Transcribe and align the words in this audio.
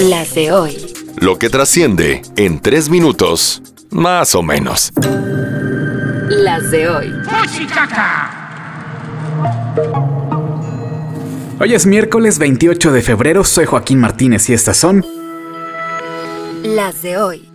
Las 0.00 0.34
de 0.34 0.52
hoy. 0.52 0.76
Lo 1.18 1.38
que 1.38 1.48
trasciende 1.48 2.22
en 2.36 2.60
tres 2.60 2.88
minutos, 2.88 3.62
más 3.90 4.34
o 4.34 4.42
menos. 4.42 4.92
Las 6.28 6.70
de 6.70 6.88
hoy. 6.88 7.12
Hoy 11.60 11.74
es 11.74 11.86
miércoles 11.86 12.38
28 12.38 12.92
de 12.92 13.02
febrero, 13.02 13.44
soy 13.44 13.66
Joaquín 13.66 14.00
Martínez 14.00 14.48
y 14.50 14.54
estas 14.54 14.76
son... 14.76 15.06
Las 16.64 17.02
de 17.02 17.18
hoy. 17.18 17.51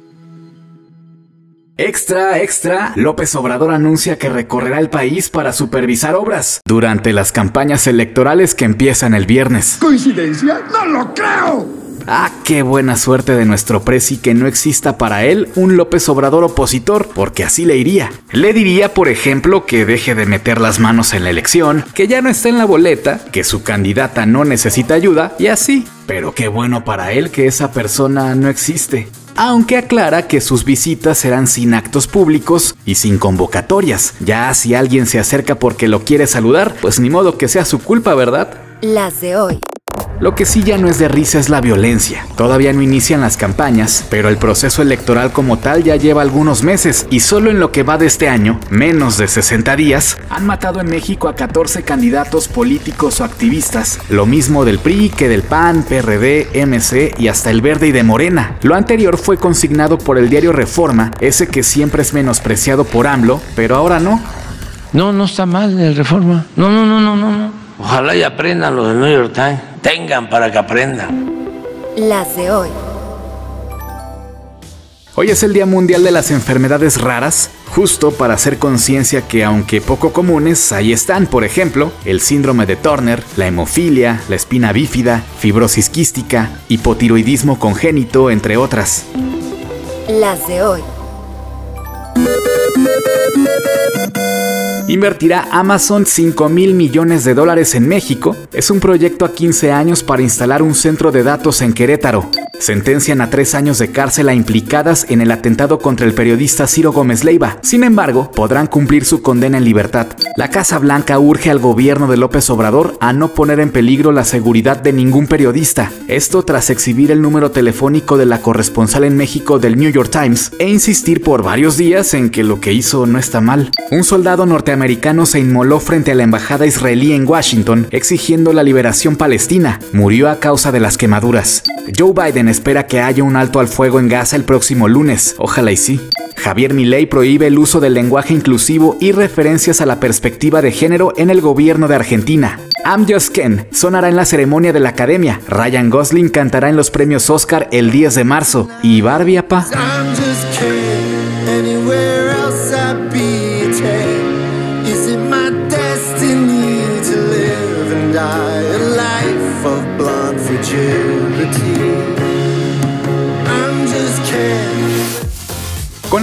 Extra, 1.79 2.39
extra, 2.41 2.91
López 2.95 3.35
Obrador 3.35 3.71
anuncia 3.71 4.17
que 4.17 4.29
recorrerá 4.29 4.79
el 4.79 4.89
país 4.89 5.29
para 5.29 5.53
supervisar 5.53 6.15
obras 6.15 6.59
durante 6.65 7.13
las 7.13 7.31
campañas 7.31 7.85
electorales 7.85 8.55
que 8.55 8.65
empiezan 8.65 9.13
el 9.13 9.27
viernes. 9.27 9.77
¿Coincidencia? 9.79 10.59
¡No 10.71 10.87
lo 10.87 11.13
creo! 11.13 11.67
Ah, 12.07 12.31
qué 12.43 12.63
buena 12.63 12.95
suerte 12.95 13.35
de 13.35 13.45
nuestro 13.45 13.83
presi 13.83 14.17
que 14.17 14.33
no 14.33 14.47
exista 14.47 14.97
para 14.97 15.25
él 15.25 15.49
un 15.55 15.77
López 15.77 16.09
Obrador 16.09 16.43
opositor, 16.45 17.09
porque 17.13 17.43
así 17.43 17.63
le 17.63 17.77
iría. 17.77 18.11
Le 18.31 18.53
diría, 18.53 18.95
por 18.95 19.07
ejemplo, 19.07 19.67
que 19.67 19.85
deje 19.85 20.15
de 20.15 20.25
meter 20.25 20.59
las 20.59 20.79
manos 20.79 21.13
en 21.13 21.25
la 21.25 21.29
elección, 21.29 21.85
que 21.93 22.07
ya 22.07 22.23
no 22.23 22.29
está 22.29 22.49
en 22.49 22.57
la 22.57 22.65
boleta, 22.65 23.19
que 23.31 23.43
su 23.43 23.61
candidata 23.61 24.25
no 24.25 24.45
necesita 24.45 24.95
ayuda, 24.95 25.35
y 25.37 25.45
así. 25.45 25.85
Pero 26.07 26.33
qué 26.33 26.47
bueno 26.47 26.83
para 26.83 27.11
él 27.11 27.29
que 27.29 27.45
esa 27.45 27.71
persona 27.71 28.33
no 28.33 28.49
existe 28.49 29.09
aunque 29.37 29.77
aclara 29.77 30.27
que 30.27 30.41
sus 30.41 30.65
visitas 30.65 31.17
serán 31.19 31.47
sin 31.47 31.73
actos 31.73 32.07
públicos 32.07 32.75
y 32.85 32.95
sin 32.95 33.17
convocatorias. 33.17 34.15
Ya 34.19 34.53
si 34.53 34.75
alguien 34.75 35.05
se 35.05 35.19
acerca 35.19 35.55
porque 35.55 35.87
lo 35.87 36.03
quiere 36.03 36.27
saludar, 36.27 36.75
pues 36.81 36.99
ni 36.99 37.09
modo 37.09 37.37
que 37.37 37.47
sea 37.47 37.63
su 37.63 37.79
culpa, 37.79 38.15
¿verdad? 38.15 38.49
Las 38.81 39.21
de 39.21 39.37
hoy. 39.37 39.59
Lo 40.19 40.33
que 40.33 40.45
sí 40.45 40.63
ya 40.63 40.79
no 40.79 40.89
es 40.89 40.97
de 40.97 41.07
risa 41.07 41.37
es 41.37 41.47
la 41.47 41.61
violencia. 41.61 42.25
Todavía 42.35 42.73
no 42.73 42.81
inician 42.81 43.21
las 43.21 43.37
campañas, 43.37 44.03
pero 44.09 44.29
el 44.29 44.37
proceso 44.37 44.81
electoral 44.81 45.31
como 45.31 45.57
tal 45.57 45.83
ya 45.83 45.95
lleva 45.95 46.23
algunos 46.23 46.63
meses 46.63 47.05
y 47.11 47.19
solo 47.19 47.51
en 47.51 47.59
lo 47.59 47.71
que 47.71 47.83
va 47.83 47.99
de 47.99 48.07
este 48.07 48.27
año, 48.27 48.59
menos 48.71 49.17
de 49.17 49.27
60 49.27 49.75
días, 49.75 50.17
han 50.31 50.47
matado 50.47 50.81
en 50.81 50.89
México 50.89 51.29
a 51.29 51.35
14 51.35 51.83
candidatos 51.83 52.47
políticos 52.47 53.21
o 53.21 53.25
activistas. 53.25 53.99
Lo 54.09 54.25
mismo 54.25 54.65
del 54.65 54.79
PRI 54.79 55.09
que 55.09 55.29
del 55.29 55.43
PAN, 55.43 55.83
PRD, 55.83 56.49
MC 56.65 57.13
y 57.19 57.27
hasta 57.27 57.51
el 57.51 57.61
Verde 57.61 57.89
y 57.89 57.91
de 57.91 58.01
Morena. 58.01 58.57
Lo 58.63 58.73
anterior 58.73 59.17
fue 59.17 59.37
consignado 59.37 59.99
por 59.99 60.17
el 60.17 60.31
diario 60.31 60.51
Reforma, 60.51 61.11
ese 61.19 61.47
que 61.47 61.61
siempre 61.61 62.01
es 62.01 62.15
menospreciado 62.15 62.85
por 62.85 63.05
AMLO, 63.05 63.39
pero 63.55 63.75
ahora 63.75 63.99
no. 63.99 64.19
No, 64.93 65.13
no 65.13 65.25
está 65.25 65.45
mal 65.45 65.79
el 65.79 65.95
Reforma. 65.95 66.47
No, 66.55 66.71
no, 66.71 66.87
no, 66.87 66.99
no, 66.99 67.15
no, 67.15 67.37
no. 67.37 67.51
Ojalá 67.77 68.15
y 68.15 68.23
aprendan 68.23 68.75
los 68.75 68.87
del 68.87 68.99
New 68.99 69.11
York 69.11 69.33
Times 69.33 69.66
tengan 69.81 70.29
para 70.29 70.51
que 70.51 70.57
aprendan. 70.57 71.47
Las 71.97 72.35
de 72.35 72.51
hoy. 72.51 72.69
Hoy 75.15 75.31
es 75.31 75.41
el 75.41 75.51
Día 75.51 75.65
Mundial 75.65 76.03
de 76.03 76.11
las 76.11 76.29
Enfermedades 76.29 77.01
Raras, 77.01 77.49
justo 77.73 78.11
para 78.11 78.35
hacer 78.35 78.59
conciencia 78.59 79.27
que 79.27 79.43
aunque 79.43 79.81
poco 79.81 80.13
comunes, 80.13 80.71
ahí 80.71 80.93
están, 80.93 81.25
por 81.25 81.43
ejemplo, 81.43 81.91
el 82.05 82.21
síndrome 82.21 82.67
de 82.67 82.75
Turner, 82.75 83.23
la 83.35 83.47
hemofilia, 83.47 84.21
la 84.29 84.35
espina 84.35 84.71
bífida, 84.73 85.23
fibrosis 85.39 85.89
quística, 85.89 86.51
hipotiroidismo 86.69 87.57
congénito, 87.57 88.29
entre 88.29 88.57
otras. 88.57 89.05
Las 90.07 90.47
de 90.47 90.61
hoy. 90.61 90.81
Invertirá 94.87 95.49
Amazon 95.51 96.05
5 96.05 96.47
mil 96.47 96.73
millones 96.73 97.25
de 97.25 97.33
dólares 97.33 97.75
en 97.75 97.89
México. 97.89 98.37
Es 98.53 98.71
un 98.71 98.79
proyecto 98.79 99.25
a 99.25 99.33
15 99.33 99.71
años 99.73 100.01
para 100.01 100.21
instalar 100.21 100.61
un 100.61 100.73
centro 100.75 101.11
de 101.11 101.23
datos 101.23 101.61
en 101.61 101.73
Querétaro. 101.73 102.29
Sentencian 102.59 103.21
a 103.21 103.29
tres 103.29 103.55
años 103.55 103.77
de 103.77 103.91
cárcel 103.91 104.29
a 104.29 104.33
implicadas 104.33 105.05
en 105.09 105.21
el 105.21 105.31
atentado 105.31 105.79
contra 105.79 106.05
el 106.05 106.13
periodista 106.13 106.67
Ciro 106.67 106.91
Gómez 106.91 107.23
Leiva. 107.23 107.57
Sin 107.61 107.83
embargo, 107.83 108.31
podrán 108.31 108.67
cumplir 108.67 109.05
su 109.05 109.21
condena 109.21 109.57
en 109.57 109.65
libertad. 109.65 110.07
La 110.35 110.49
Casa 110.49 110.79
Blanca 110.79 111.19
urge 111.19 111.49
al 111.49 111.59
gobierno 111.59 112.07
de 112.07 112.17
López 112.17 112.49
Obrador 112.49 112.97
a 112.99 113.13
no 113.13 113.29
poner 113.29 113.59
en 113.59 113.71
peligro 113.71 114.11
la 114.11 114.23
seguridad 114.23 114.77
de 114.77 114.93
ningún 114.93 115.27
periodista. 115.27 115.91
Esto 116.07 116.43
tras 116.43 116.69
exhibir 116.69 117.11
el 117.11 117.21
número 117.21 117.51
telefónico 117.51 118.17
de 118.17 118.25
la 118.25 118.41
corresponsal 118.41 119.03
en 119.03 119.17
México 119.17 119.59
del 119.59 119.77
New 119.77 119.91
York 119.91 120.09
Times 120.11 120.51
e 120.59 120.67
insistir 120.67 121.21
por 121.21 121.43
varios 121.43 121.77
días 121.77 122.13
en 122.13 122.29
que 122.29 122.43
lo 122.43 122.59
que 122.59 122.73
hizo 122.73 123.05
no 123.05 123.19
está 123.19 123.41
mal. 123.41 123.71
Un 123.91 124.03
soldado 124.03 124.45
norteamericano 124.45 125.25
se 125.25 125.39
inmoló 125.39 125.79
frente 125.79 126.11
a 126.11 126.15
la 126.15 126.23
embajada 126.23 126.65
israelí 126.65 127.13
en 127.13 127.27
Washington 127.27 127.87
exigiendo 127.91 128.53
la 128.53 128.63
liberación 128.63 129.15
palestina. 129.15 129.79
Murió 129.93 130.29
a 130.29 130.39
causa 130.39 130.71
de 130.71 130.79
las 130.79 130.97
quemaduras. 130.97 131.63
Joe 131.97 132.13
Biden 132.13 132.46
espera 132.49 132.87
que 132.87 133.01
haya 133.01 133.23
un 133.23 133.35
alto 133.35 133.59
al 133.59 133.67
fuego 133.67 133.99
en 133.99 134.07
Gaza 134.07 134.35
el 134.35 134.43
próximo 134.43 134.87
lunes. 134.87 135.35
Ojalá 135.37 135.71
y 135.71 135.77
sí. 135.77 135.99
Javier 136.35 136.73
Milei 136.73 137.07
prohíbe 137.07 137.47
el 137.47 137.57
uso 137.57 137.79
del 137.79 137.93
lenguaje 137.93 138.33
inclusivo 138.33 138.97
y 138.99 139.11
referencias 139.11 139.81
a 139.81 139.85
la 139.85 139.99
perspectiva 139.99 140.61
de 140.61 140.71
género 140.71 141.13
en 141.17 141.29
el 141.29 141.41
gobierno 141.41 141.87
de 141.87 141.95
Argentina. 141.95 142.59
I'm 142.85 143.05
Just 143.07 143.33
Ken 143.33 143.67
sonará 143.71 144.07
en 144.07 144.15
la 144.15 144.25
ceremonia 144.25 144.71
de 144.71 144.79
la 144.79 144.89
academia. 144.89 145.41
Ryan 145.47 145.89
Gosling 145.89 146.29
cantará 146.29 146.69
en 146.69 146.77
los 146.77 146.91
premios 146.91 147.29
Oscar 147.29 147.67
el 147.71 147.91
10 147.91 148.15
de 148.15 148.23
marzo. 148.23 148.69
¿Y 148.81 149.01
Barbie, 149.01 149.37
apa? 149.37 149.65